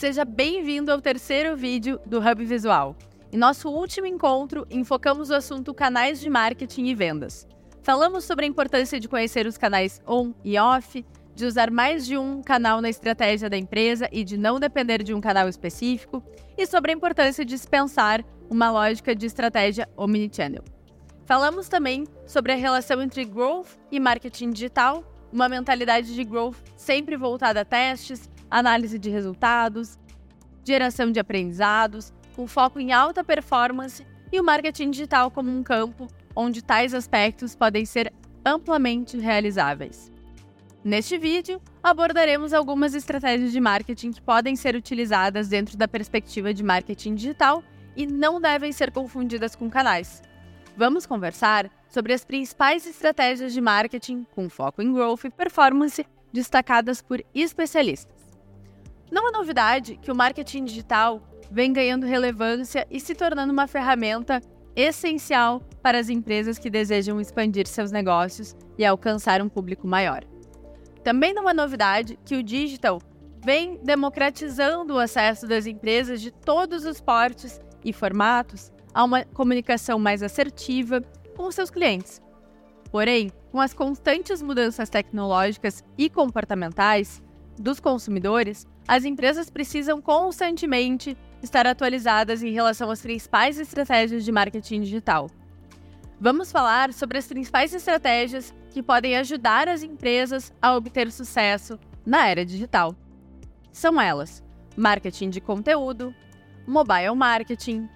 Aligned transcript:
Seja 0.00 0.24
bem-vindo 0.24 0.90
ao 0.90 0.98
terceiro 0.98 1.54
vídeo 1.54 2.00
do 2.06 2.20
Hub 2.20 2.42
Visual. 2.46 2.96
Em 3.30 3.36
nosso 3.36 3.68
último 3.68 4.06
encontro, 4.06 4.66
enfocamos 4.70 5.28
o 5.28 5.34
assunto 5.34 5.74
canais 5.74 6.18
de 6.18 6.30
marketing 6.30 6.86
e 6.86 6.94
vendas. 6.94 7.46
Falamos 7.82 8.24
sobre 8.24 8.46
a 8.46 8.48
importância 8.48 8.98
de 8.98 9.06
conhecer 9.06 9.46
os 9.46 9.58
canais 9.58 10.00
on 10.08 10.32
e 10.42 10.58
off, 10.58 11.04
de 11.34 11.44
usar 11.44 11.70
mais 11.70 12.06
de 12.06 12.16
um 12.16 12.40
canal 12.40 12.80
na 12.80 12.88
estratégia 12.88 13.50
da 13.50 13.58
empresa 13.58 14.08
e 14.10 14.24
de 14.24 14.38
não 14.38 14.58
depender 14.58 15.02
de 15.02 15.12
um 15.12 15.20
canal 15.20 15.50
específico, 15.50 16.24
e 16.56 16.66
sobre 16.66 16.92
a 16.92 16.94
importância 16.94 17.44
de 17.44 17.54
dispensar 17.54 18.24
uma 18.48 18.70
lógica 18.70 19.14
de 19.14 19.26
estratégia 19.26 19.86
omnichannel. 19.98 20.64
Falamos 21.26 21.68
também 21.68 22.06
sobre 22.26 22.52
a 22.52 22.56
relação 22.56 23.02
entre 23.02 23.22
growth 23.26 23.76
e 23.92 24.00
marketing 24.00 24.48
digital, 24.48 25.04
uma 25.30 25.46
mentalidade 25.46 26.14
de 26.14 26.24
growth 26.24 26.56
sempre 26.74 27.18
voltada 27.18 27.60
a 27.60 27.64
testes, 27.66 28.30
análise 28.50 28.98
de 28.98 29.08
resultados, 29.08 29.98
geração 30.64 31.12
de 31.12 31.20
aprendizados, 31.20 32.12
com 32.34 32.46
foco 32.46 32.80
em 32.80 32.92
alta 32.92 33.22
performance 33.22 34.06
e 34.32 34.40
o 34.40 34.44
marketing 34.44 34.90
digital 34.90 35.30
como 35.30 35.50
um 35.50 35.62
campo 35.62 36.06
onde 36.34 36.62
tais 36.62 36.94
aspectos 36.94 37.54
podem 37.54 37.84
ser 37.84 38.12
amplamente 38.44 39.18
realizáveis. 39.18 40.10
Neste 40.82 41.18
vídeo, 41.18 41.60
abordaremos 41.82 42.54
algumas 42.54 42.94
estratégias 42.94 43.52
de 43.52 43.60
marketing 43.60 44.12
que 44.12 44.22
podem 44.22 44.56
ser 44.56 44.74
utilizadas 44.74 45.48
dentro 45.48 45.76
da 45.76 45.86
perspectiva 45.86 46.54
de 46.54 46.62
marketing 46.62 47.14
digital 47.14 47.62
e 47.94 48.06
não 48.06 48.40
devem 48.40 48.72
ser 48.72 48.90
confundidas 48.90 49.54
com 49.54 49.68
canais. 49.68 50.22
Vamos 50.76 51.04
conversar 51.04 51.70
sobre 51.88 52.14
as 52.14 52.24
principais 52.24 52.86
estratégias 52.86 53.52
de 53.52 53.60
marketing 53.60 54.24
com 54.34 54.48
foco 54.48 54.80
em 54.80 54.90
growth 54.90 55.24
e 55.24 55.30
performance 55.30 56.06
destacadas 56.32 57.02
por 57.02 57.22
especialistas. 57.34 58.19
Não 59.10 59.28
é 59.28 59.32
novidade 59.32 59.96
que 59.96 60.10
o 60.10 60.14
marketing 60.14 60.64
digital 60.64 61.20
vem 61.50 61.72
ganhando 61.72 62.06
relevância 62.06 62.86
e 62.90 63.00
se 63.00 63.14
tornando 63.14 63.52
uma 63.52 63.66
ferramenta 63.66 64.40
essencial 64.76 65.60
para 65.82 65.98
as 65.98 66.08
empresas 66.08 66.58
que 66.58 66.70
desejam 66.70 67.20
expandir 67.20 67.66
seus 67.66 67.90
negócios 67.90 68.54
e 68.78 68.84
alcançar 68.84 69.42
um 69.42 69.48
público 69.48 69.86
maior. 69.86 70.22
Também 71.02 71.34
não 71.34 71.48
é 71.48 71.54
novidade 71.54 72.18
que 72.24 72.36
o 72.36 72.42
digital 72.42 73.00
vem 73.44 73.80
democratizando 73.82 74.94
o 74.94 74.98
acesso 74.98 75.46
das 75.46 75.66
empresas 75.66 76.20
de 76.20 76.30
todos 76.30 76.84
os 76.84 77.00
portes 77.00 77.60
e 77.84 77.92
formatos 77.92 78.70
a 78.94 79.02
uma 79.02 79.24
comunicação 79.24 79.98
mais 79.98 80.22
assertiva 80.22 81.02
com 81.36 81.50
seus 81.50 81.70
clientes. 81.70 82.22
Porém, 82.92 83.30
com 83.50 83.60
as 83.60 83.72
constantes 83.72 84.42
mudanças 84.42 84.88
tecnológicas 84.88 85.82
e 85.96 86.10
comportamentais 86.10 87.22
dos 87.58 87.80
consumidores, 87.80 88.66
as 88.90 89.04
empresas 89.04 89.48
precisam 89.48 90.02
constantemente 90.02 91.16
estar 91.40 91.64
atualizadas 91.64 92.42
em 92.42 92.50
relação 92.50 92.90
às 92.90 93.00
principais 93.00 93.56
estratégias 93.56 94.24
de 94.24 94.32
marketing 94.32 94.80
digital. 94.80 95.30
Vamos 96.20 96.50
falar 96.50 96.92
sobre 96.92 97.16
as 97.16 97.28
principais 97.28 97.72
estratégias 97.72 98.52
que 98.70 98.82
podem 98.82 99.16
ajudar 99.16 99.68
as 99.68 99.84
empresas 99.84 100.52
a 100.60 100.74
obter 100.74 101.12
sucesso 101.12 101.78
na 102.04 102.26
era 102.26 102.44
digital. 102.44 102.96
São 103.70 104.00
elas: 104.00 104.42
marketing 104.76 105.30
de 105.30 105.40
conteúdo, 105.40 106.12
mobile 106.66 107.14
marketing, 107.14 107.88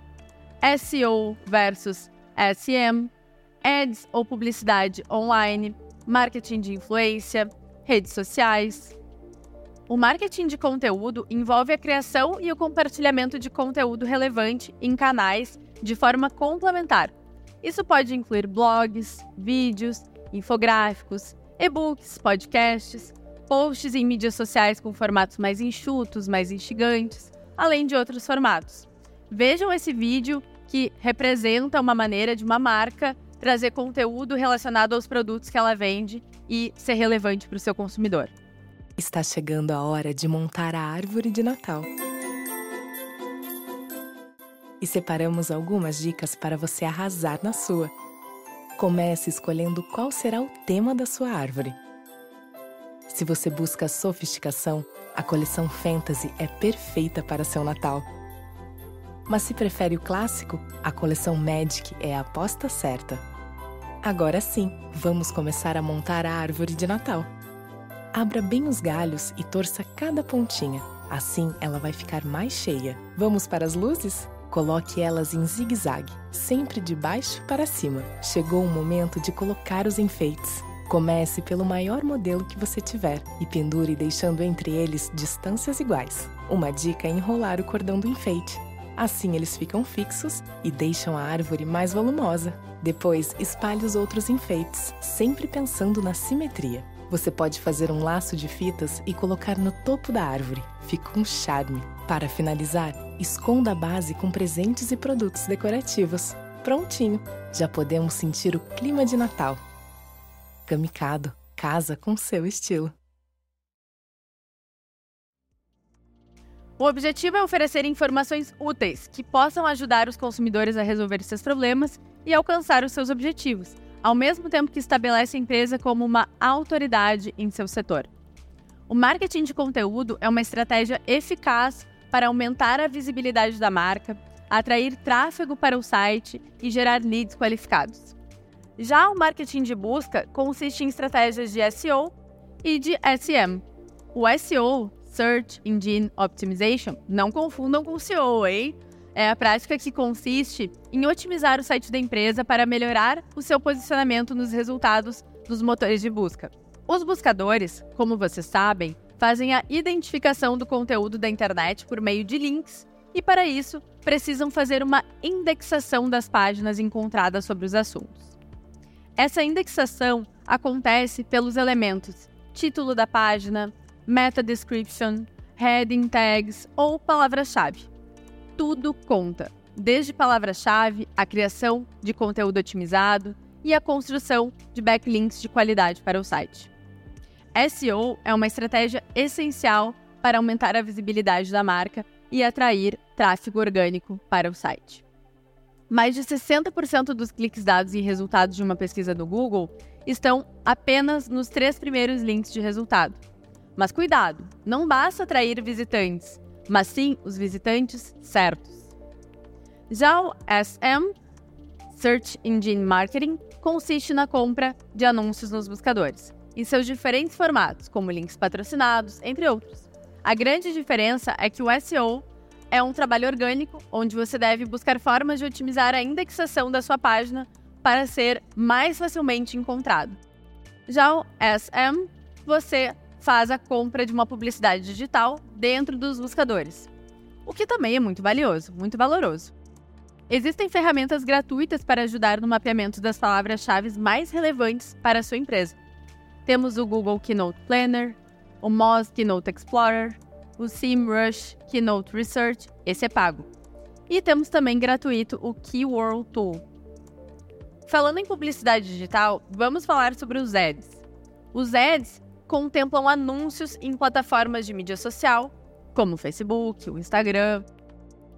SEO 0.79 1.37
versus 1.45 2.09
SM, 2.37 3.11
ads 3.65 4.09
ou 4.13 4.25
publicidade 4.25 5.03
online, 5.11 5.75
marketing 6.07 6.61
de 6.61 6.73
influência, 6.73 7.51
redes 7.83 8.13
sociais, 8.13 8.97
o 9.89 9.97
marketing 9.97 10.47
de 10.47 10.57
conteúdo 10.57 11.27
envolve 11.29 11.73
a 11.73 11.79
criação 11.79 12.41
e 12.41 12.51
o 12.51 12.57
compartilhamento 12.57 13.39
de 13.39 13.51
conteúdo 13.51 14.07
relevante 14.07 14.75
em 14.81 14.97
canais 14.97 15.59
de 15.83 15.95
forma 15.95 16.31
complementar. 16.31 17.11
Isso 17.63 17.85
pode 17.85 18.15
incluir 18.15 18.47
blogs, 18.47 19.19
vídeos, 19.37 20.03
infográficos, 20.33 21.37
e-books, 21.59 22.19
podcasts, 22.19 23.13
posts 23.47 23.95
em 23.95 24.07
mídias 24.07 24.35
sociais 24.35 24.81
com 24.81 24.93
formatos 24.93 25.37
mais 25.37 25.61
enxutos, 25.61 26.27
mais 26.29 26.51
instigantes, 26.51 27.31
além 27.57 27.87
de 27.87 27.95
outros 27.95 28.27
formatos. 28.27 28.89
Vejam 29.31 29.73
esse 29.73 29.93
vídeo 29.93 30.43
que 30.67 30.91
representa 30.99 31.81
uma 31.81 31.95
maneira 31.95 32.35
de 32.35 32.45
uma 32.45 32.59
marca 32.59 33.15
trazer 33.39 33.73
conteúdo 33.73 34.35
relacionado 34.35 34.95
aos 34.95 35.07
produtos 35.07 35.51
que 35.51 35.59
ela 35.59 35.75
vende 35.75 36.23
e 36.49 36.73
ser 36.75 36.95
relevante 36.95 37.47
para 37.47 37.57
o 37.57 37.61
seu 37.61 37.75
consumidor. 37.75 38.31
Está 38.97 39.25
chegando 39.25 39.73
a 39.73 39.83
hora 39.83 40.15
de 40.15 40.29
montar 40.29 40.73
a 40.77 40.81
árvore 40.81 41.29
de 41.29 41.43
Natal. 41.43 41.83
E 44.81 44.87
separamos 44.87 45.51
algumas 45.51 45.99
dicas 45.99 46.37
para 46.37 46.57
você 46.57 46.85
arrasar 46.85 47.41
na 47.43 47.53
sua. 47.53 47.91
Comece 48.79 49.31
escolhendo 49.31 49.83
qual 49.83 50.13
será 50.13 50.41
o 50.41 50.49
tema 50.65 50.95
da 50.95 51.07
sua 51.07 51.31
árvore. 51.31 51.75
Se 53.09 53.25
você 53.25 53.51
busca 53.51 53.89
sofisticação, 53.89 54.85
a 55.17 55.25
coleção 55.25 55.69
Fantasy 55.69 56.33
é 56.39 56.47
perfeita 56.47 57.21
para 57.21 57.43
seu 57.43 57.65
Natal. 57.65 58.01
Mas 59.25 59.43
se 59.43 59.55
prefere 59.55 59.97
o 59.97 60.01
clássico, 60.01 60.61
a 60.85 60.93
coleção 60.93 61.35
Magic 61.35 61.97
é 61.99 62.15
a 62.15 62.21
aposta 62.21 62.69
certa. 62.69 63.19
Agora 64.01 64.41
sim, 64.41 64.71
vamos 64.93 65.33
começar 65.33 65.77
a 65.77 65.83
montar 65.83 66.25
a 66.25 66.33
árvore 66.33 66.77
de 66.77 66.87
Natal. 66.87 67.34
Abra 68.17 68.41
bem 68.41 68.69
os 68.69 68.81
galhos 68.81 69.35
e 69.37 69.43
torça 69.43 69.83
cada 69.97 70.23
pontinha. 70.23 70.81
Assim 71.11 71.53
ela 71.61 71.81
vai 71.81 71.93
ficar 71.93 72.25
mais 72.25 72.53
cheia. 72.53 72.97
Vamos 73.19 73.45
para 73.45 73.67
as 73.67 73.75
luzes? 73.75 74.29
Coloque 74.53 75.01
elas 75.01 75.35
em 75.35 75.45
zigue-zague, 75.45 76.13
sempre 76.31 76.81
de 76.81 76.95
baixo 76.95 77.43
para 77.49 77.67
cima. 77.67 78.05
Chegou 78.23 78.63
o 78.63 78.71
momento 78.71 79.21
de 79.21 79.33
colocar 79.33 79.85
os 79.85 79.99
enfeites. 79.99 80.63
Comece 80.89 81.43
pelo 81.43 81.65
maior 81.65 82.05
modelo 82.05 82.45
que 82.45 82.57
você 82.57 82.81
tiver 82.81 83.21
e 83.41 83.47
pendure 83.47 83.97
deixando 83.97 84.45
entre 84.45 84.71
eles 84.71 85.11
distâncias 85.13 85.81
iguais. 85.81 86.29
Uma 86.49 86.71
dica 86.71 87.09
é 87.09 87.11
enrolar 87.11 87.61
o 87.61 87.65
cordão 87.65 87.99
do 87.99 88.07
enfeite. 88.07 88.57
Assim 88.97 89.35
eles 89.35 89.57
ficam 89.57 89.85
fixos 89.85 90.41
e 90.63 90.71
deixam 90.71 91.19
a 91.19 91.23
árvore 91.23 91.65
mais 91.65 91.93
volumosa. 91.93 92.55
Depois, 92.81 93.35
espalhe 93.41 93.85
os 93.85 93.97
outros 93.97 94.31
enfeites, 94.31 94.95
sempre 95.01 95.49
pensando 95.49 96.01
na 96.01 96.15
simetria. 96.15 96.85
Você 97.11 97.31
pode 97.31 97.61
fazer 97.61 97.91
um 97.91 98.03
laço 98.03 98.37
de 98.37 98.49
fitas 98.49 99.03
e 99.07 99.13
colocar 99.13 99.59
no 99.59 99.71
topo 99.85 100.11
da 100.11 100.25
árvore. 100.25 100.63
Fica 100.89 101.19
um 101.19 101.25
charme. 101.25 101.83
Para 102.09 102.29
finalizar, 102.29 102.95
esconda 103.21 103.73
a 103.73 103.75
base 103.75 104.15
com 104.15 104.31
presentes 104.31 104.91
e 104.91 104.97
produtos 104.97 105.47
decorativos. 105.47 106.35
Prontinho! 106.63 107.21
Já 107.53 107.69
podemos 107.69 108.15
sentir 108.15 108.57
o 108.57 108.61
clima 108.61 109.05
de 109.05 109.17
Natal. 109.17 109.57
Camicado, 110.67 111.33
casa 111.55 111.97
com 111.97 112.17
seu 112.17 112.47
estilo. 112.47 112.93
O 116.77 116.85
objetivo 116.87 117.37
é 117.37 117.43
oferecer 117.43 117.85
informações 117.85 118.53
úteis 118.59 119.07
que 119.07 119.23
possam 119.23 119.65
ajudar 119.65 120.09
os 120.09 120.17
consumidores 120.17 120.77
a 120.77 120.83
resolver 120.83 121.23
seus 121.23 121.41
problemas 121.41 122.01
e 122.27 122.35
alcançar 122.35 122.83
os 122.83 122.91
seus 122.91 123.11
objetivos 123.11 123.84
ao 124.05 124.15
mesmo 124.15 124.51
tempo 124.51 124.71
que 124.71 124.79
estabelece 124.79 125.35
a 125.35 125.41
empresa 125.41 125.79
como 125.79 126.05
uma 126.05 126.29
autoridade 126.39 127.33
em 127.39 127.51
seu 127.51 127.67
setor. 127.67 128.07
O 128.87 128.95
marketing 128.95 129.45
de 129.45 129.55
conteúdo 129.55 130.19
é 130.21 130.29
uma 130.29 130.43
estratégia 130.43 131.01
eficaz 131.07 131.87
para 132.11 132.27
aumentar 132.27 132.81
a 132.81 132.87
visibilidade 132.87 133.59
da 133.59 133.71
marca, 133.71 134.15
atrair 134.51 134.95
tráfego 134.97 135.57
para 135.57 135.79
o 135.79 135.83
site 135.83 136.39
e 136.63 136.71
gerar 136.71 137.03
leads 137.03 137.35
qualificados. 137.35 138.15
Já 138.79 139.09
o 139.09 139.19
marketing 139.19 139.63
de 139.63 139.75
busca 139.75 140.29
consiste 140.35 140.85
em 140.85 140.89
estratégias 140.89 141.51
de 141.51 141.71
SEO 141.71 142.13
e 142.63 142.79
de 142.79 142.99
SM. 142.99 143.63
O 144.15 144.29
SEO, 144.37 144.93
Search 145.07 145.63
Engine 145.65 146.13
Optimization, 146.15 146.95
não 147.09 147.33
confundam 147.33 147.83
com 147.83 147.95
o 147.95 147.99
SEO, 147.99 148.47
hein? 148.47 148.77
É 149.15 149.31
a 149.31 149.37
prática 149.37 149.79
que 149.79 149.93
consiste 149.93 150.71
em 150.93 151.07
otimizar 151.07 151.61
o 151.61 151.63
site 151.63 151.91
da 151.93 151.99
empresa 151.99 152.45
para 152.45 152.67
melhorar 152.67 153.23
o 153.37 153.43
seu 153.43 153.61
posicionamento 153.61 154.35
nos 154.35 154.51
resultados 154.53 155.25
dos 155.49 155.63
motores 155.63 156.01
de 156.01 156.11
busca. 156.11 156.51
Os 156.87 157.05
buscadores, 157.05 157.85
como 157.97 158.19
vocês 158.19 158.45
sabem, 158.45 158.97
fazem 159.17 159.55
a 159.55 159.65
identificação 159.69 160.59
do 160.59 160.67
conteúdo 160.67 161.17
da 161.17 161.29
internet 161.29 161.87
por 161.87 162.01
meio 162.01 162.25
de 162.25 162.37
links 162.37 162.87
e, 163.15 163.23
para 163.23 163.47
isso, 163.47 163.81
precisam 164.03 164.51
fazer 164.51 164.83
uma 164.83 165.05
indexação 165.23 166.11
das 166.11 166.29
páginas 166.29 166.79
encontradas 166.79 167.45
sobre 167.45 167.65
os 167.65 167.75
assuntos. 167.75 168.37
Essa 169.17 169.43
indexação 169.43 170.27
acontece 170.47 171.23
pelos 171.23 171.57
elementos 171.57 172.29
título 172.53 172.95
da 172.95 173.07
página, 173.07 173.73
meta 174.07 174.43
description, 174.43 175.25
heading 175.57 176.07
tags 176.09 176.69
ou 176.77 176.99
palavra-chave 176.99 177.94
tudo 178.57 178.95
conta, 178.95 179.51
desde 179.77 180.13
palavra-chave, 180.13 181.09
a 181.17 181.27
criação 181.27 181.87
de 182.03 182.15
conteúdo 182.15 182.59
otimizado 182.59 183.35
e 183.63 183.75
a 183.75 183.81
construção 183.81 184.53
de 184.73 184.81
backlinks 184.81 185.41
de 185.41 185.49
qualidade 185.49 186.03
para 186.03 186.21
o 186.21 186.25
site. 186.25 186.71
SEO 187.71 188.19
é 188.25 188.35
uma 188.35 188.47
estratégia 188.47 189.03
essencial 189.15 189.95
para 190.23 190.39
aumentar 190.39 190.77
a 190.77 190.83
visibilidade 190.83 191.51
da 191.51 191.63
marca 191.63 192.05
e 192.31 192.43
atrair 192.43 192.99
tráfego 193.17 193.61
orgânico 193.61 194.19
para 194.29 194.51
o 194.51 194.55
site. 194.55 195.05
Mais 195.89 196.15
de 196.15 196.23
60% 196.23 197.15
dos 197.15 197.31
cliques 197.31 197.65
dados 197.65 197.95
em 197.95 198.01
resultados 198.01 198.57
de 198.57 198.63
uma 198.63 198.75
pesquisa 198.75 199.15
do 199.15 199.27
Google 199.27 199.71
estão 200.07 200.45
apenas 200.65 201.29
nos 201.29 201.49
três 201.49 201.79
primeiros 201.79 202.23
links 202.23 202.53
de 202.53 202.61
resultado. 202.61 203.15
Mas 203.77 203.93
cuidado, 203.93 204.45
não 204.65 204.87
basta 204.87 205.23
atrair 205.23 205.63
visitantes, 205.63 206.41
mas 206.69 206.87
sim 206.87 207.17
os 207.25 207.37
visitantes 207.37 208.15
certos. 208.21 208.89
Já 209.91 210.21
o 210.21 210.35
SM, 210.49 211.13
Search 211.97 212.39
Engine 212.45 212.85
Marketing, 212.85 213.39
consiste 213.61 214.13
na 214.13 214.27
compra 214.27 214.75
de 214.95 215.05
anúncios 215.05 215.51
nos 215.51 215.69
buscadores, 215.69 216.35
em 216.57 216.65
seus 216.65 216.87
diferentes 216.87 217.37
formatos, 217.37 217.89
como 217.89 218.11
links 218.11 218.37
patrocinados, 218.37 219.21
entre 219.23 219.49
outros. 219.49 219.89
A 220.23 220.35
grande 220.35 220.73
diferença 220.73 221.35
é 221.39 221.51
que 221.51 221.63
o 221.63 221.81
SEO 221.81 222.23
é 222.71 222.83
um 222.83 222.93
trabalho 222.93 223.29
orgânico, 223.29 223.79
onde 223.93 224.17
você 224.17 224.39
deve 224.39 224.65
buscar 224.65 224.99
formas 224.99 225.39
de 225.39 225.45
otimizar 225.45 225.95
a 225.95 226.03
indexação 226.03 226.71
da 226.71 226.83
sua 226.83 226.99
página 226.99 227.47
para 227.83 228.07
ser 228.07 228.43
mais 228.57 228.99
facilmente 228.99 229.57
encontrado. 229.57 230.17
Já 230.89 231.15
o 231.15 231.25
SM, 231.39 232.09
você 232.47 232.95
faz 233.25 233.51
a 233.51 233.59
compra 233.59 234.05
de 234.05 234.13
uma 234.13 234.27
publicidade 234.27 234.85
digital 234.85 235.41
dentro 235.57 235.97
dos 235.97 236.21
buscadores, 236.21 236.91
o 237.47 237.55
que 237.55 237.67
também 237.67 237.97
é 237.97 238.01
muito 238.01 238.23
valioso, 238.23 238.71
muito 238.75 238.99
valoroso. 238.99 239.55
Existem 240.29 240.69
ferramentas 240.69 241.25
gratuitas 241.25 241.83
para 241.83 242.03
ajudar 242.03 242.39
no 242.39 242.47
mapeamento 242.47 243.01
das 243.01 243.19
palavras-chave 243.19 243.99
mais 243.99 244.31
relevantes 244.31 244.95
para 245.03 245.21
a 245.21 245.23
sua 245.23 245.39
empresa. 245.39 245.75
Temos 246.45 246.77
o 246.77 246.87
Google 246.87 247.19
Keynote 247.19 247.59
Planner, 247.67 248.15
o 248.61 248.69
Moz 248.69 249.11
Keynote 249.11 249.51
Explorer, 249.51 250.19
o 250.59 250.69
SEMrush 250.69 251.57
Keynote 251.71 252.15
Research, 252.15 252.69
esse 252.85 253.07
é 253.07 253.09
pago. 253.09 253.47
E 254.09 254.21
temos 254.21 254.51
também 254.51 254.79
gratuito 254.79 255.39
o 255.41 255.55
Keyword 255.55 256.29
Tool. 256.31 256.61
Falando 257.89 258.19
em 258.19 258.27
publicidade 258.27 258.87
digital, 258.87 259.43
vamos 259.51 259.87
falar 259.87 260.15
sobre 260.15 260.39
os 260.39 260.55
ads. 260.55 260.91
Os 261.55 261.75
ads 261.75 262.23
contemplam 262.55 263.09
anúncios 263.09 263.77
em 263.83 263.97
plataformas 263.97 264.65
de 264.65 264.73
mídia 264.73 264.97
social, 264.97 265.53
como 265.93 266.15
o 266.15 266.17
Facebook, 266.17 266.89
o 266.89 266.97
Instagram, 266.97 267.65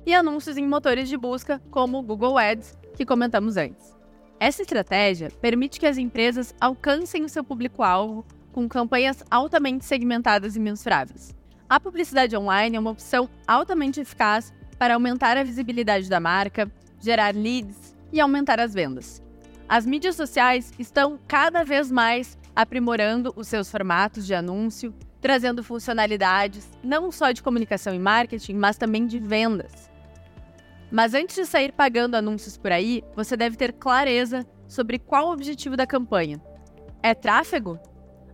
e 0.07 0.15
anúncios 0.15 0.57
em 0.57 0.67
motores 0.67 1.07
de 1.11 1.19
busca, 1.19 1.61
como 1.71 1.99
o 1.99 2.03
Google 2.03 2.39
Ads, 2.39 2.79
que 2.97 3.05
comentamos 3.05 3.59
antes. 3.59 3.95
Essa 4.41 4.63
estratégia 4.63 5.31
permite 5.39 5.79
que 5.79 5.85
as 5.85 5.99
empresas 5.99 6.55
alcancem 6.59 7.25
o 7.25 7.29
seu 7.29 7.45
público-alvo 7.45 8.25
com 8.55 8.67
campanhas 8.67 9.23
altamente 9.31 9.85
segmentadas 9.85 10.57
e 10.57 10.61
mensuráveis. 10.61 11.37
A 11.69 11.79
publicidade 11.79 12.35
online 12.35 12.75
é 12.75 12.81
uma 12.81 12.93
opção 12.93 13.29
altamente 13.47 14.01
eficaz 14.01 14.51
para 14.79 14.95
aumentar 14.95 15.37
a 15.37 15.45
visibilidade 15.45 16.09
da 16.09 16.21
marca, 16.21 16.73
gerar 16.99 17.35
leads 17.35 17.95
e 18.11 18.19
aumentar 18.19 18.61
as 18.61 18.73
vendas. 18.73 19.23
As 19.69 19.85
mídias 19.85 20.17
sociais 20.17 20.73
estão 20.79 21.19
cada 21.29 21.65
vez 21.65 21.93
mais 21.93 22.39
aprimorando 22.57 23.35
os 23.37 23.47
seus 23.47 23.71
formatos 23.71 24.27
de 24.27 24.35
anúncio, 24.35 24.95
trazendo 25.21 25.63
funcionalidades 25.63 26.67
não 26.83 27.13
só 27.13 27.31
de 27.31 27.43
comunicação 27.43 27.95
e 27.95 27.99
marketing, 27.99 28.55
mas 28.55 28.79
também 28.79 29.07
de 29.07 29.19
vendas. 29.19 29.91
Mas 30.91 31.13
antes 31.13 31.37
de 31.37 31.45
sair 31.45 31.73
pagando 31.73 32.15
anúncios 32.15 32.57
por 32.57 32.73
aí, 32.73 33.05
você 33.15 33.37
deve 33.37 33.57
ter 33.57 33.73
clareza 33.75 34.47
sobre 34.67 34.99
qual 34.99 35.29
o 35.29 35.33
objetivo 35.33 35.77
da 35.77 35.87
campanha. 35.87 36.41
É 37.03 37.13
tráfego? 37.13 37.79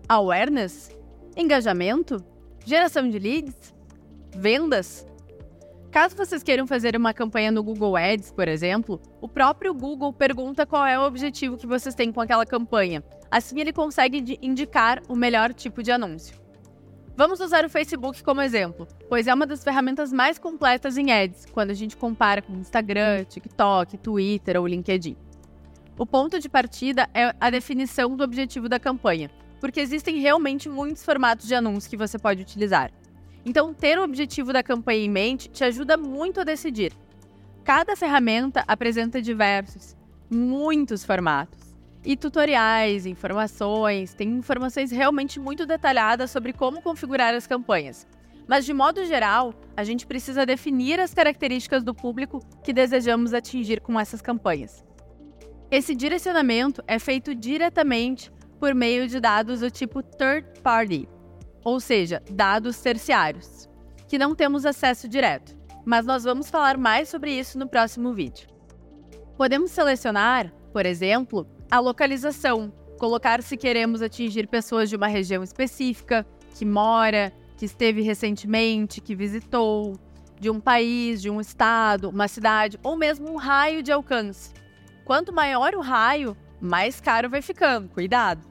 Awareness? 0.09 0.97
Engajamento? 1.37 2.25
Geração 2.65 3.09
de 3.09 3.19
leads? 3.19 3.75
Vendas? 4.37 5.07
Caso 5.91 6.17
vocês 6.17 6.43
queiram 6.43 6.67
fazer 6.67 6.97
uma 6.97 7.13
campanha 7.13 7.51
no 7.51 7.63
Google 7.63 7.97
Ads, 7.97 8.33
por 8.33 8.49
exemplo, 8.49 9.01
o 9.21 9.29
próprio 9.29 9.75
Google 9.75 10.13
pergunta 10.13 10.65
qual 10.65 10.87
é 10.87 10.99
o 10.99 11.03
objetivo 11.03 11.59
que 11.59 11.67
vocês 11.67 11.95
têm 11.95 12.11
com 12.11 12.21
aquela 12.21 12.47
campanha. 12.47 13.03
Assim, 13.33 13.59
ele 13.59 13.73
consegue 13.73 14.39
indicar 14.43 15.03
o 15.09 15.17
melhor 15.17 15.55
tipo 15.55 15.83
de 15.83 15.91
anúncio. 15.91 16.37
Vamos 17.17 17.41
usar 17.41 17.65
o 17.65 17.71
Facebook 17.71 18.23
como 18.23 18.43
exemplo, 18.43 18.87
pois 19.09 19.27
é 19.27 19.33
uma 19.33 19.47
das 19.47 19.65
ferramentas 19.65 20.13
mais 20.13 20.39
completas 20.39 20.99
em 20.99 21.11
ads, 21.11 21.47
quando 21.47 21.71
a 21.71 21.75
gente 21.75 21.97
compara 21.97 22.43
com 22.43 22.53
Instagram, 22.53 23.25
TikTok, 23.25 23.97
Twitter 23.97 24.61
ou 24.61 24.67
LinkedIn. 24.67 25.17
O 25.97 26.05
ponto 26.05 26.39
de 26.39 26.47
partida 26.47 27.09
é 27.15 27.35
a 27.41 27.49
definição 27.49 28.15
do 28.15 28.23
objetivo 28.23 28.69
da 28.69 28.79
campanha, 28.79 29.31
porque 29.63 29.81
existem 29.81 30.21
realmente 30.21 30.69
muitos 30.69 31.03
formatos 31.03 31.49
de 31.49 31.55
anúncios 31.55 31.87
que 31.87 31.97
você 31.97 32.19
pode 32.19 32.43
utilizar. 32.43 32.93
Então, 33.47 33.73
ter 33.73 33.99
o 33.99 34.05
objetivo 34.05 34.53
da 34.53 34.63
campanha 34.63 35.07
em 35.07 35.11
mente 35.11 35.49
te 35.49 35.65
ajuda 35.65 35.97
muito 35.97 36.39
a 36.39 36.45
decidir. 36.45 36.93
Cada 37.65 37.97
ferramenta 37.97 38.63
apresenta 38.69 39.23
diversos, 39.23 39.97
muitos 40.31 41.03
formatos 41.03 41.62
e 42.05 42.17
tutoriais, 42.17 43.07
informações, 43.07 44.15
tem 44.15 44.29
informações 44.31 44.91
realmente 44.91 45.39
muito 45.39 45.65
detalhadas 45.65 46.31
sobre 46.31 46.53
como 46.53 46.83
configurar 46.83 47.35
as 47.35 47.47
campanhas. 47.47 48.07
Mas 48.47 48.65
de 48.65 48.75
modo 48.75 49.05
geral, 49.05 49.55
a 49.77 49.85
gente 49.85 50.07
precisa 50.07 50.45
definir 50.45 50.99
as 50.99 51.15
características 51.15 51.85
do 51.85 51.95
público 51.95 52.41
que 52.65 52.73
desejamos 52.73 53.33
atingir 53.33 53.81
com 53.81 53.99
essas 53.99 54.21
campanhas. 54.21 54.85
Esse 55.71 55.95
direcionamento 55.95 56.83
é 56.87 56.99
feito 56.99 57.35
diretamente 57.35 58.31
por 58.59 58.75
meio 58.75 59.09
de 59.09 59.21
dados 59.21 59.61
do 59.61 59.71
tipo 59.71 60.03
third 60.03 60.61
party, 60.61 61.09
ou 61.65 61.81
seja, 61.81 62.23
dados 62.31 62.81
terciários, 62.81 63.69
que 64.09 64.19
não 64.19 64.35
temos 64.35 64.67
acesso 64.67 65.09
direto. 65.09 65.57
Mas 65.85 66.05
nós 66.05 66.25
vamos 66.25 66.51
falar 66.51 66.77
mais 66.77 67.09
sobre 67.09 67.33
isso 67.33 67.59
no 67.59 67.69
próximo 67.69 68.13
vídeo. 68.13 68.49
Podemos 69.37 69.71
selecionar, 69.71 70.53
por 70.73 70.85
exemplo, 70.85 71.47
a 71.73 71.79
localização, 71.79 72.71
colocar 72.99 73.43
se 73.43 73.57
queremos 73.57 74.03
atingir 74.03 74.47
pessoas 74.47 74.91
de 74.91 74.97
uma 74.97 75.07
região 75.07 75.43
específica, 75.43 76.27
que 76.55 76.67
mora, 76.67 77.33
que 77.57 77.65
esteve 77.65 78.03
recentemente, 78.03 79.01
que 79.01 79.15
visitou, 79.15 79.99
de 80.39 80.51
um 80.51 80.61
país, 80.61 81.23
de 81.23 81.31
um 81.31 81.41
estado, 81.41 82.11
uma 82.11 82.29
cidade 82.29 82.79
ou 82.83 82.95
mesmo 82.95 83.33
um 83.33 83.37
raio 83.37 83.83
de 83.83 83.91
alcance. 83.91 84.53
Quanto 85.07 85.33
maior 85.33 85.75
o 85.75 85.81
raio, 85.81 86.37
mais 86.61 87.01
caro 87.01 87.31
vai 87.31 87.41
ficando, 87.41 87.89
cuidado. 87.89 88.43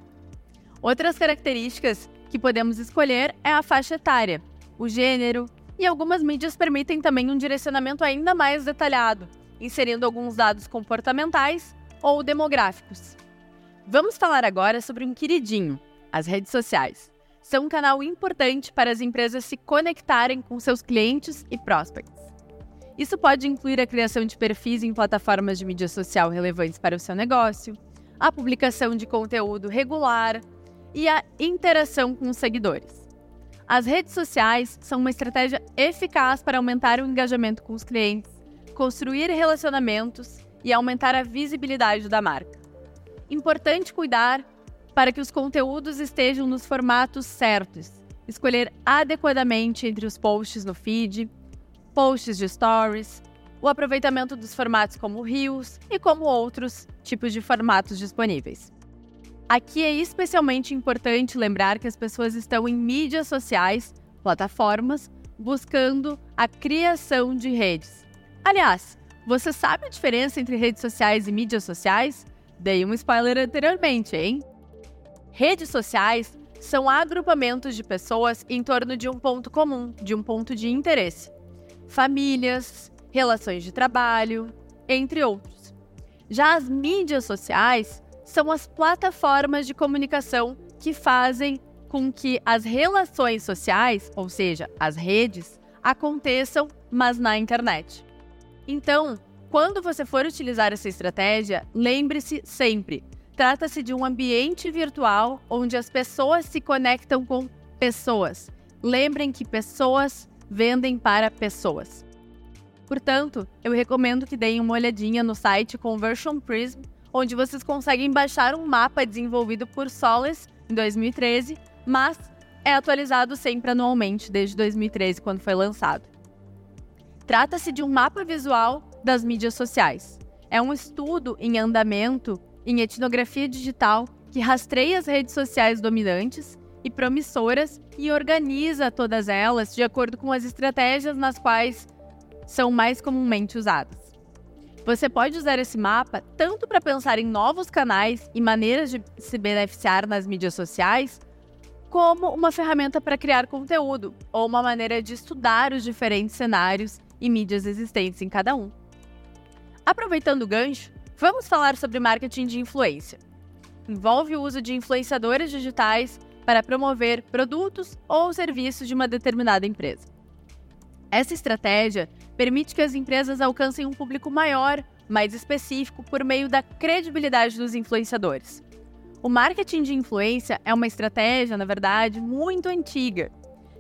Outras 0.82 1.16
características 1.16 2.10
que 2.28 2.40
podemos 2.40 2.80
escolher 2.80 3.36
é 3.44 3.54
a 3.54 3.62
faixa 3.62 3.96
etária, 3.96 4.42
o 4.80 4.90
gênero, 4.90 5.46
e 5.78 5.86
algumas 5.86 6.24
mídias 6.24 6.56
permitem 6.56 7.00
também 7.00 7.30
um 7.30 7.38
direcionamento 7.38 8.04
ainda 8.04 8.34
mais 8.34 8.66
detalhado, 8.66 9.28
inserindo 9.60 10.08
alguns 10.08 10.36
dados 10.36 10.66
comportamentais 10.66 11.80
ou 12.02 12.24
demográficos. 12.24 13.16
Vamos 13.88 14.18
falar 14.18 14.46
agora 14.46 14.82
sobre 14.82 15.06
um 15.06 15.14
queridinho, 15.14 15.80
as 16.12 16.28
redes 16.28 16.52
sociais. 16.52 17.12
São 17.42 17.66
um 17.66 17.70
canal 17.70 18.02
importante 18.02 18.72
para 18.72 18.92
as 18.92 19.02
empresas 19.02 19.44
se 19.44 19.58
conectarem 19.58 20.42
com 20.42 20.60
seus 20.60 20.82
clientes 20.82 21.46
e 21.50 21.58
prospects. 21.58 22.22
Isso 22.98 23.18
pode 23.18 23.48
incluir 23.48 23.80
a 23.80 23.88
criação 23.88 24.26
de 24.26 24.38
perfis 24.38 24.84
em 24.84 24.94
plataformas 24.94 25.58
de 25.58 25.66
mídia 25.66 25.88
social 25.88 26.30
relevantes 26.30 26.78
para 26.78 26.96
o 26.96 27.00
seu 27.00 27.16
negócio, 27.16 27.76
a 28.20 28.32
publicação 28.32 28.96
de 28.96 29.08
conteúdo 29.08 29.68
regular 29.68 30.40
e 30.94 31.08
a 31.08 31.24
interação 31.40 32.14
com 32.14 32.30
os 32.30 32.38
seguidores. 32.38 33.10
As 33.68 33.86
redes 33.86 34.14
sociais 34.14 34.78
são 34.82 35.00
uma 35.00 35.10
estratégia 35.10 35.62
eficaz 35.78 36.44
para 36.44 36.58
aumentar 36.58 37.00
o 37.00 37.06
engajamento 37.06 37.64
com 37.64 37.74
os 37.74 37.84
clientes, 37.84 38.30
construir 38.76 39.30
relacionamentos 39.30 40.41
e 40.64 40.74
aumentar 40.74 41.16
a 41.16 41.24
visibilidade 41.24 42.08
da 42.08 42.22
marca. 42.22 42.60
Importante 43.30 43.94
cuidar 43.94 44.46
para 44.94 45.12
que 45.12 45.22
os 45.22 45.32
conteúdos 45.32 46.00
estejam 46.00 46.46
nos 46.46 46.66
formatos 46.66 47.26
certos, 47.26 47.92
escolher 48.28 48.72
adequadamente 48.86 49.88
entre 49.88 50.06
os 50.06 50.18
posts 50.18 50.66
no 50.66 50.74
feed, 50.74 51.30
posts 51.94 52.38
de 52.38 52.48
stories, 52.48 53.22
o 53.62 53.68
aproveitamento 53.68 54.36
dos 54.36 54.56
formatos 54.56 54.98
como 54.98 55.22
Reels 55.22 55.80
e 55.90 56.00
como 56.00 56.26
outros 56.26 56.88
tipos 57.04 57.32
de 57.32 57.42
formatos 57.42 57.98
disponíveis. 57.98 58.72
Aqui 59.48 59.84
é 59.84 59.92
especialmente 59.92 60.74
importante 60.74 61.38
lembrar 61.38 61.78
que 61.78 61.88
as 61.88 61.96
pessoas 61.96 62.36
estão 62.36 62.68
em 62.68 62.74
mídias 62.74 63.28
sociais, 63.28 63.94
plataformas, 64.24 65.12
buscando 65.38 66.18
a 66.38 66.48
criação 66.48 67.36
de 67.36 67.50
redes. 67.50 68.06
Aliás, 68.44 68.98
você 69.26 69.54
sabe 69.54 69.86
a 69.86 69.90
diferença 69.90 70.40
entre 70.40 70.56
redes 70.56 70.82
sociais 70.82 71.28
e 71.28 71.32
mídias 71.32 71.64
sociais? 71.64 72.26
Dei 72.60 72.86
um 72.86 72.94
spoiler 72.94 73.38
anteriormente, 73.38 74.16
hein? 74.16 74.40
Redes 75.32 75.70
sociais 75.70 76.38
são 76.60 76.90
agrupamentos 76.90 77.76
de 77.76 77.84
pessoas 77.84 78.46
em 78.50 78.64
torno 78.64 78.96
de 78.98 79.10
um 79.10 79.18
ponto 79.18 79.50
comum, 79.50 79.94
de 80.02 80.14
um 80.14 80.22
ponto 80.22 80.56
de 80.56 80.70
interesse. 80.70 81.32
Famílias, 81.88 82.92
relações 83.12 83.64
de 83.64 83.72
trabalho, 83.72 84.54
entre 84.88 85.24
outros. 85.24 85.74
Já 86.30 86.56
as 86.56 86.68
mídias 86.70 87.26
sociais 87.26 88.02
são 88.24 88.52
as 88.52 88.68
plataformas 88.68 89.68
de 89.68 89.74
comunicação 89.74 90.56
que 90.80 90.94
fazem 90.94 91.60
com 91.90 92.12
que 92.12 92.40
as 92.46 92.64
relações 92.64 93.44
sociais, 93.44 94.12
ou 94.16 94.30
seja, 94.30 94.70
as 94.80 94.96
redes, 94.96 95.60
aconteçam, 95.84 96.68
mas 96.90 97.20
na 97.20 97.38
internet. 97.38 98.06
Então, 98.68 99.20
quando 99.50 99.82
você 99.82 100.06
for 100.06 100.26
utilizar 100.26 100.72
essa 100.72 100.88
estratégia, 100.88 101.68
lembre-se 101.74 102.42
sempre: 102.44 103.04
trata-se 103.36 103.84
de 103.84 103.94
um 103.94 104.06
ambiente 104.06 104.72
virtual 104.72 105.42
onde 105.50 105.76
as 105.76 105.90
pessoas 105.90 106.46
se 106.46 106.62
conectam 106.62 107.26
com 107.26 107.50
pessoas. 107.80 108.50
Lembrem 108.82 109.32
que 109.32 109.46
pessoas 109.46 110.30
vendem 110.50 110.98
para 110.98 111.30
pessoas. 111.30 112.06
Portanto, 112.88 113.48
eu 113.64 113.72
recomendo 113.72 114.26
que 114.26 114.36
deem 114.36 114.60
uma 114.60 114.74
olhadinha 114.74 115.24
no 115.24 115.34
site 115.34 115.78
Conversion 115.78 116.40
Prism, 116.40 116.82
onde 117.14 117.36
vocês 117.36 117.64
conseguem 117.64 118.12
baixar 118.12 118.54
um 118.54 118.66
mapa 118.66 119.06
desenvolvido 119.06 119.66
por 119.66 119.90
Solace 119.90 120.48
em 120.70 120.76
2013, 120.76 121.58
mas 121.86 122.18
é 122.64 122.74
atualizado 122.74 123.36
sempre 123.36 123.72
anualmente 123.72 124.32
desde 124.32 124.56
2013, 124.56 125.22
quando 125.22 125.40
foi 125.40 125.56
lançado. 125.56 126.11
Trata-se 127.32 127.72
de 127.72 127.82
um 127.82 127.88
mapa 127.88 128.26
visual 128.26 128.84
das 129.06 129.24
mídias 129.24 129.54
sociais. 129.54 130.20
É 130.50 130.62
um 130.62 130.74
estudo 130.74 131.38
em 131.40 131.58
andamento 131.58 132.38
em 132.66 132.82
etnografia 132.82 133.48
digital 133.48 134.04
que 134.30 134.42
rastreia 134.42 135.00
as 135.00 135.06
redes 135.06 135.34
sociais 135.34 135.80
dominantes 135.80 136.60
e 136.84 136.92
promissoras 136.92 137.80
e 137.98 138.12
organiza 138.12 138.92
todas 138.92 139.30
elas 139.30 139.74
de 139.74 139.82
acordo 139.82 140.18
com 140.18 140.30
as 140.30 140.44
estratégias 140.44 141.16
nas 141.16 141.40
quais 141.40 141.88
são 142.46 142.70
mais 142.70 143.00
comumente 143.00 143.58
usadas. 143.58 144.12
Você 144.86 145.08
pode 145.08 145.38
usar 145.38 145.58
esse 145.58 145.78
mapa 145.78 146.22
tanto 146.36 146.68
para 146.68 146.82
pensar 146.82 147.18
em 147.18 147.26
novos 147.26 147.70
canais 147.70 148.30
e 148.36 148.42
maneiras 148.42 148.92
de 148.92 149.02
se 149.20 149.38
beneficiar 149.38 150.06
nas 150.06 150.28
mídias 150.28 150.54
sociais, 150.54 151.22
como 151.90 152.28
uma 152.28 152.52
ferramenta 152.52 153.00
para 153.00 153.18
criar 153.18 153.48
conteúdo 153.48 154.14
ou 154.34 154.46
uma 154.46 154.62
maneira 154.62 155.02
de 155.02 155.14
estudar 155.14 155.72
os 155.72 155.82
diferentes 155.82 156.36
cenários 156.36 157.00
e 157.22 157.30
mídias 157.30 157.66
existentes 157.66 158.22
em 158.22 158.28
cada 158.28 158.56
um. 158.56 158.72
Aproveitando 159.86 160.42
o 160.42 160.48
gancho, 160.48 160.92
vamos 161.18 161.48
falar 161.48 161.78
sobre 161.78 162.00
marketing 162.00 162.48
de 162.48 162.60
influência. 162.60 163.20
Envolve 163.88 164.36
o 164.36 164.42
uso 164.42 164.62
de 164.62 164.74
influenciadores 164.74 165.52
digitais 165.52 166.20
para 166.46 166.64
promover 166.64 167.22
produtos 167.24 167.98
ou 168.08 168.34
serviços 168.34 168.88
de 168.88 168.94
uma 168.94 169.08
determinada 169.08 169.66
empresa. 169.66 170.08
Essa 171.12 171.34
estratégia 171.34 172.10
permite 172.38 172.74
que 172.74 172.82
as 172.82 172.96
empresas 172.96 173.42
alcancem 173.42 173.86
um 173.86 173.92
público 173.92 174.32
maior, 174.32 174.84
mais 175.08 175.34
específico, 175.34 176.04
por 176.04 176.24
meio 176.24 176.48
da 176.48 176.64
credibilidade 176.64 177.58
dos 177.58 177.76
influenciadores. 177.76 178.64
O 179.22 179.30
marketing 179.30 179.84
de 179.84 179.94
influência 179.94 180.60
é 180.66 180.74
uma 180.74 180.88
estratégia, 180.88 181.58
na 181.58 181.66
verdade, 181.66 182.20
muito 182.20 182.68
antiga. 182.68 183.32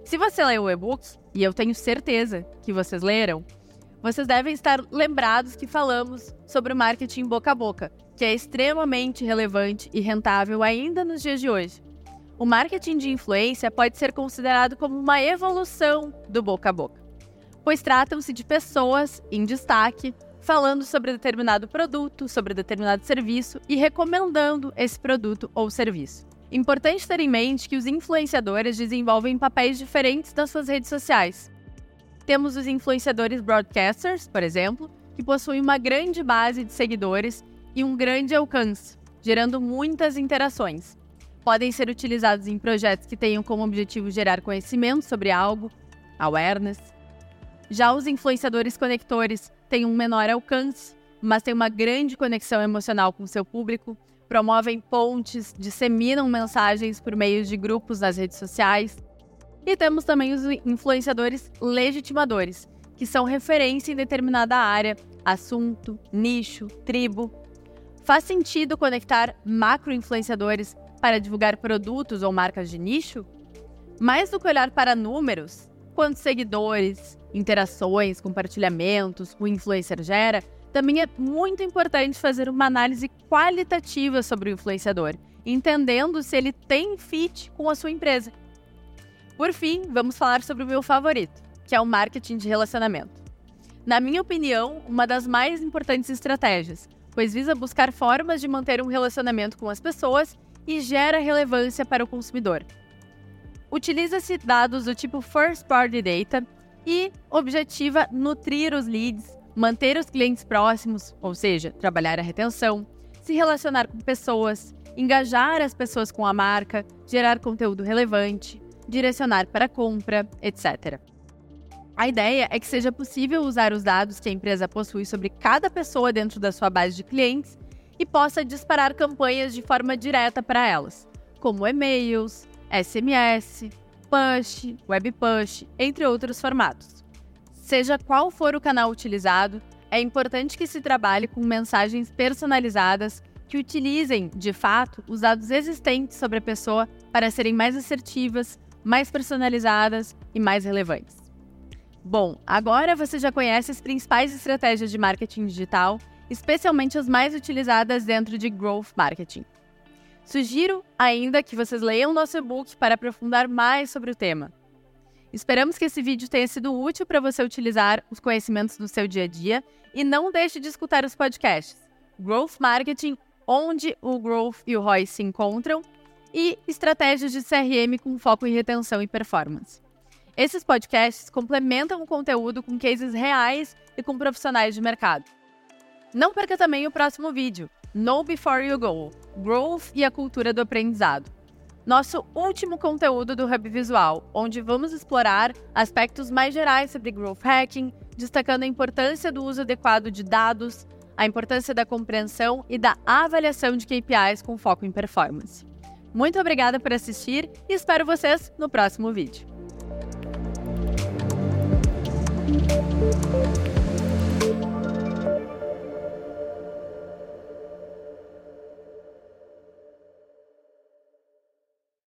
Se 0.03 0.17
você 0.17 0.43
leu 0.43 0.63
o 0.63 0.69
e-book, 0.69 1.05
e 1.33 1.43
eu 1.43 1.53
tenho 1.53 1.73
certeza 1.73 2.45
que 2.63 2.73
vocês 2.73 3.01
leram, 3.01 3.45
vocês 4.01 4.27
devem 4.27 4.53
estar 4.53 4.83
lembrados 4.91 5.55
que 5.55 5.67
falamos 5.67 6.35
sobre 6.45 6.73
o 6.73 6.75
marketing 6.75 7.25
boca 7.25 7.51
a 7.51 7.55
boca, 7.55 7.91
que 8.17 8.25
é 8.25 8.33
extremamente 8.33 9.23
relevante 9.23 9.89
e 9.93 10.01
rentável 10.01 10.63
ainda 10.63 11.05
nos 11.05 11.21
dias 11.21 11.39
de 11.39 11.49
hoje. 11.49 11.83
O 12.37 12.45
marketing 12.45 12.97
de 12.97 13.09
influência 13.09 13.69
pode 13.69 13.97
ser 13.97 14.11
considerado 14.11 14.75
como 14.75 14.97
uma 14.97 15.21
evolução 15.21 16.11
do 16.27 16.41
boca 16.41 16.69
a 16.69 16.73
boca, 16.73 16.99
pois 17.63 17.83
tratam-se 17.83 18.33
de 18.33 18.43
pessoas 18.43 19.21
em 19.31 19.45
destaque 19.45 20.13
falando 20.41 20.83
sobre 20.83 21.11
determinado 21.11 21.67
produto, 21.67 22.27
sobre 22.27 22.55
determinado 22.55 23.05
serviço 23.05 23.61
e 23.69 23.75
recomendando 23.75 24.73
esse 24.75 24.99
produto 24.99 25.49
ou 25.53 25.69
serviço. 25.69 26.30
Importante 26.51 27.07
ter 27.07 27.19
em 27.19 27.29
mente 27.29 27.69
que 27.69 27.77
os 27.77 27.85
influenciadores 27.85 28.77
desenvolvem 28.77 29.37
papéis 29.37 29.77
diferentes 29.77 30.33
nas 30.33 30.49
suas 30.49 30.67
redes 30.67 30.89
sociais. 30.89 31.51
Temos 32.25 32.57
os 32.57 32.67
influenciadores 32.67 33.41
broadcasters, 33.41 34.27
por 34.27 34.43
exemplo, 34.43 34.91
que 35.15 35.23
possuem 35.23 35.61
uma 35.61 35.77
grande 35.77 36.21
base 36.21 36.63
de 36.63 36.73
seguidores 36.73 37.43
e 37.75 37.83
um 37.83 37.95
grande 37.95 38.35
alcance, 38.35 38.97
gerando 39.21 39.61
muitas 39.61 40.17
interações 40.17 40.99
podem 41.43 41.71
ser 41.71 41.89
utilizados 41.89 42.47
em 42.47 42.57
projetos 42.57 43.07
que 43.07 43.17
tenham 43.17 43.43
como 43.43 43.63
objetivo 43.63 44.09
gerar 44.11 44.41
conhecimento 44.41 45.03
sobre 45.03 45.31
algo, 45.31 45.71
awareness. 46.17 46.79
Já 47.69 47.93
os 47.93 48.07
influenciadores 48.07 48.77
conectores 48.77 49.51
têm 49.69 49.85
um 49.85 49.95
menor 49.95 50.29
alcance, 50.29 50.95
mas 51.21 51.43
têm 51.43 51.53
uma 51.53 51.69
grande 51.69 52.17
conexão 52.17 52.61
emocional 52.61 53.11
com 53.11 53.25
seu 53.25 53.45
público, 53.45 53.97
promovem 54.31 54.79
pontes, 54.79 55.53
disseminam 55.59 56.29
mensagens 56.29 57.01
por 57.01 57.17
meio 57.17 57.43
de 57.43 57.57
grupos 57.57 57.99
nas 57.99 58.15
redes 58.15 58.37
sociais. 58.37 58.95
E 59.65 59.75
temos 59.75 60.05
também 60.05 60.31
os 60.31 60.45
influenciadores 60.65 61.51
legitimadores, 61.61 62.65
que 62.95 63.05
são 63.05 63.25
referência 63.25 63.91
em 63.91 63.95
determinada 63.97 64.55
área, 64.55 64.95
assunto, 65.25 65.99
nicho, 66.13 66.67
tribo. 66.85 67.29
Faz 68.05 68.23
sentido 68.23 68.77
conectar 68.77 69.35
macro-influenciadores 69.43 70.77
para 71.01 71.19
divulgar 71.19 71.57
produtos 71.57 72.23
ou 72.23 72.31
marcas 72.31 72.69
de 72.69 72.79
nicho? 72.79 73.25
Mais 73.99 74.29
do 74.29 74.39
que 74.39 74.47
olhar 74.47 74.71
para 74.71 74.95
números, 74.95 75.69
quantos 75.93 76.21
seguidores, 76.21 77.19
interações, 77.33 78.21
compartilhamentos 78.21 79.35
o 79.37 79.45
influencer 79.45 80.01
gera, 80.01 80.41
também 80.71 81.01
é 81.01 81.07
muito 81.17 81.61
importante 81.61 82.17
fazer 82.17 82.49
uma 82.49 82.65
análise 82.65 83.09
qualitativa 83.29 84.23
sobre 84.23 84.49
o 84.49 84.53
influenciador, 84.53 85.15
entendendo 85.45 86.23
se 86.23 86.37
ele 86.37 86.53
tem 86.53 86.97
fit 86.97 87.51
com 87.51 87.69
a 87.69 87.75
sua 87.75 87.91
empresa. 87.91 88.31
Por 89.37 89.53
fim, 89.53 89.83
vamos 89.89 90.17
falar 90.17 90.43
sobre 90.43 90.63
o 90.63 90.67
meu 90.67 90.81
favorito, 90.81 91.41
que 91.65 91.75
é 91.75 91.81
o 91.81 91.85
marketing 91.85 92.37
de 92.37 92.47
relacionamento. 92.47 93.21
Na 93.85 93.99
minha 93.99 94.21
opinião, 94.21 94.81
uma 94.87 95.07
das 95.07 95.25
mais 95.25 95.61
importantes 95.61 96.09
estratégias, 96.09 96.87
pois 97.11 97.33
visa 97.33 97.55
buscar 97.55 97.91
formas 97.91 98.39
de 98.39 98.47
manter 98.47 98.81
um 98.81 98.87
relacionamento 98.87 99.57
com 99.57 99.69
as 99.69 99.79
pessoas 99.79 100.37
e 100.67 100.79
gera 100.79 101.19
relevância 101.19 101.85
para 101.85 102.03
o 102.03 102.07
consumidor. 102.07 102.63
Utiliza-se 103.71 104.37
dados 104.37 104.85
do 104.85 104.93
tipo 104.93 105.21
First 105.21 105.65
Party 105.65 106.01
Data 106.01 106.45
e 106.85 107.11
objetiva 107.29 108.07
nutrir 108.11 108.73
os 108.73 108.85
leads, 108.85 109.35
manter 109.55 109.97
os 109.97 110.09
clientes 110.09 110.43
próximos, 110.43 111.15
ou 111.21 111.35
seja, 111.35 111.71
trabalhar 111.71 112.19
a 112.19 112.23
retenção, 112.23 112.85
se 113.21 113.33
relacionar 113.33 113.87
com 113.87 113.99
pessoas, 113.99 114.73
engajar 114.95 115.61
as 115.61 115.73
pessoas 115.73 116.11
com 116.11 116.25
a 116.25 116.33
marca, 116.33 116.85
gerar 117.05 117.39
conteúdo 117.39 117.83
relevante, 117.83 118.61
direcionar 118.87 119.47
para 119.47 119.69
compra, 119.69 120.27
etc. 120.41 120.99
A 121.95 122.07
ideia 122.07 122.47
é 122.49 122.59
que 122.59 122.65
seja 122.65 122.91
possível 122.91 123.41
usar 123.41 123.73
os 123.73 123.83
dados 123.83 124.19
que 124.19 124.29
a 124.29 124.31
empresa 124.31 124.67
possui 124.67 125.05
sobre 125.05 125.29
cada 125.29 125.69
pessoa 125.69 126.11
dentro 126.11 126.39
da 126.39 126.51
sua 126.51 126.69
base 126.69 126.95
de 126.95 127.03
clientes 127.03 127.59
e 127.99 128.05
possa 128.05 128.43
disparar 128.43 128.93
campanhas 128.95 129.53
de 129.53 129.61
forma 129.61 129.95
direta 129.95 130.41
para 130.41 130.67
elas, 130.67 131.07
como 131.39 131.67
e-mails, 131.67 132.47
SMS, 132.71 133.69
push, 134.09 134.75
web 134.89 135.11
push, 135.11 135.63
entre 135.77 136.05
outros 136.05 136.41
formatos. 136.41 137.00
Seja 137.71 137.97
qual 137.97 138.29
for 138.29 138.53
o 138.53 138.59
canal 138.59 138.91
utilizado, 138.91 139.61
é 139.89 139.97
importante 140.01 140.57
que 140.57 140.67
se 140.67 140.81
trabalhe 140.81 141.25
com 141.25 141.39
mensagens 141.39 142.11
personalizadas 142.11 143.23
que 143.47 143.57
utilizem, 143.57 144.29
de 144.35 144.51
fato, 144.51 145.01
os 145.07 145.21
dados 145.21 145.49
existentes 145.49 146.17
sobre 146.17 146.39
a 146.39 146.41
pessoa 146.41 146.85
para 147.13 147.31
serem 147.31 147.53
mais 147.53 147.77
assertivas, 147.77 148.59
mais 148.83 149.09
personalizadas 149.09 150.13
e 150.35 150.39
mais 150.39 150.65
relevantes. 150.65 151.15
Bom, 152.03 152.37
agora 152.45 152.93
você 152.93 153.17
já 153.17 153.31
conhece 153.31 153.71
as 153.71 153.79
principais 153.79 154.35
estratégias 154.35 154.91
de 154.91 154.97
marketing 154.97 155.45
digital 155.45 155.97
especialmente 156.29 156.97
as 156.97 157.07
mais 157.07 157.33
utilizadas 157.33 158.03
dentro 158.03 158.37
de 158.37 158.49
Growth 158.49 158.89
Marketing. 158.97 159.45
Sugiro 160.25 160.83
ainda 160.99 161.41
que 161.41 161.55
vocês 161.55 161.81
leiam 161.81 162.11
nosso 162.11 162.37
e-book 162.37 162.75
para 162.75 162.95
aprofundar 162.95 163.47
mais 163.47 163.89
sobre 163.89 164.11
o 164.11 164.15
tema. 164.15 164.51
Esperamos 165.33 165.77
que 165.77 165.85
esse 165.85 166.01
vídeo 166.01 166.29
tenha 166.29 166.47
sido 166.47 166.77
útil 166.77 167.05
para 167.05 167.21
você 167.21 167.41
utilizar 167.41 168.03
os 168.11 168.19
conhecimentos 168.19 168.77
do 168.77 168.87
seu 168.87 169.07
dia 169.07 169.23
a 169.23 169.27
dia 169.27 169.63
e 169.93 170.03
não 170.03 170.31
deixe 170.31 170.59
de 170.59 170.67
escutar 170.67 171.05
os 171.05 171.15
podcasts 171.15 171.77
Growth 172.19 172.57
Marketing, 172.59 173.17
onde 173.47 173.97
o 174.01 174.19
Growth 174.19 174.57
e 174.67 174.75
o 174.75 174.81
ROI 174.81 175.05
se 175.05 175.23
encontram, 175.23 175.81
e 176.33 176.57
Estratégias 176.67 177.31
de 177.31 177.43
CRM 177.43 177.97
com 178.01 178.17
foco 178.17 178.45
em 178.45 178.53
retenção 178.53 179.01
e 179.01 179.07
performance. 179.07 179.81
Esses 180.37 180.63
podcasts 180.63 181.29
complementam 181.29 182.01
o 182.01 182.07
conteúdo 182.07 182.63
com 182.63 182.79
cases 182.79 183.13
reais 183.13 183.75
e 183.97 184.03
com 184.03 184.17
profissionais 184.17 184.73
de 184.75 184.81
mercado. 184.81 185.25
Não 186.13 186.33
perca 186.33 186.57
também 186.57 186.87
o 186.87 186.91
próximo 186.91 187.33
vídeo, 187.33 187.69
Know 187.93 188.23
Before 188.23 188.65
You 188.65 188.79
Go, 188.79 189.11
Growth 189.37 189.91
e 189.93 190.05
a 190.05 190.11
Cultura 190.11 190.53
do 190.53 190.61
Aprendizado. 190.61 191.29
Nosso 191.85 192.23
último 192.35 192.77
conteúdo 192.77 193.35
do 193.35 193.45
Hub 193.45 193.67
Visual, 193.67 194.23
onde 194.33 194.61
vamos 194.61 194.93
explorar 194.93 195.51
aspectos 195.73 196.29
mais 196.29 196.53
gerais 196.53 196.91
sobre 196.91 197.11
Growth 197.11 197.43
Hacking, 197.43 197.91
destacando 198.15 198.63
a 198.63 198.67
importância 198.67 199.31
do 199.31 199.43
uso 199.43 199.61
adequado 199.61 200.11
de 200.11 200.23
dados, 200.23 200.85
a 201.17 201.25
importância 201.25 201.73
da 201.73 201.83
compreensão 201.83 202.63
e 202.69 202.77
da 202.77 202.95
avaliação 203.03 203.75
de 203.75 203.87
KPIs 203.87 204.43
com 204.43 204.59
foco 204.59 204.85
em 204.85 204.91
performance. 204.91 205.65
Muito 206.13 206.39
obrigada 206.39 206.79
por 206.79 206.93
assistir 206.93 207.49
e 207.67 207.73
espero 207.73 208.05
vocês 208.05 208.53
no 208.59 208.69
próximo 208.69 209.11
vídeo. 209.11 209.47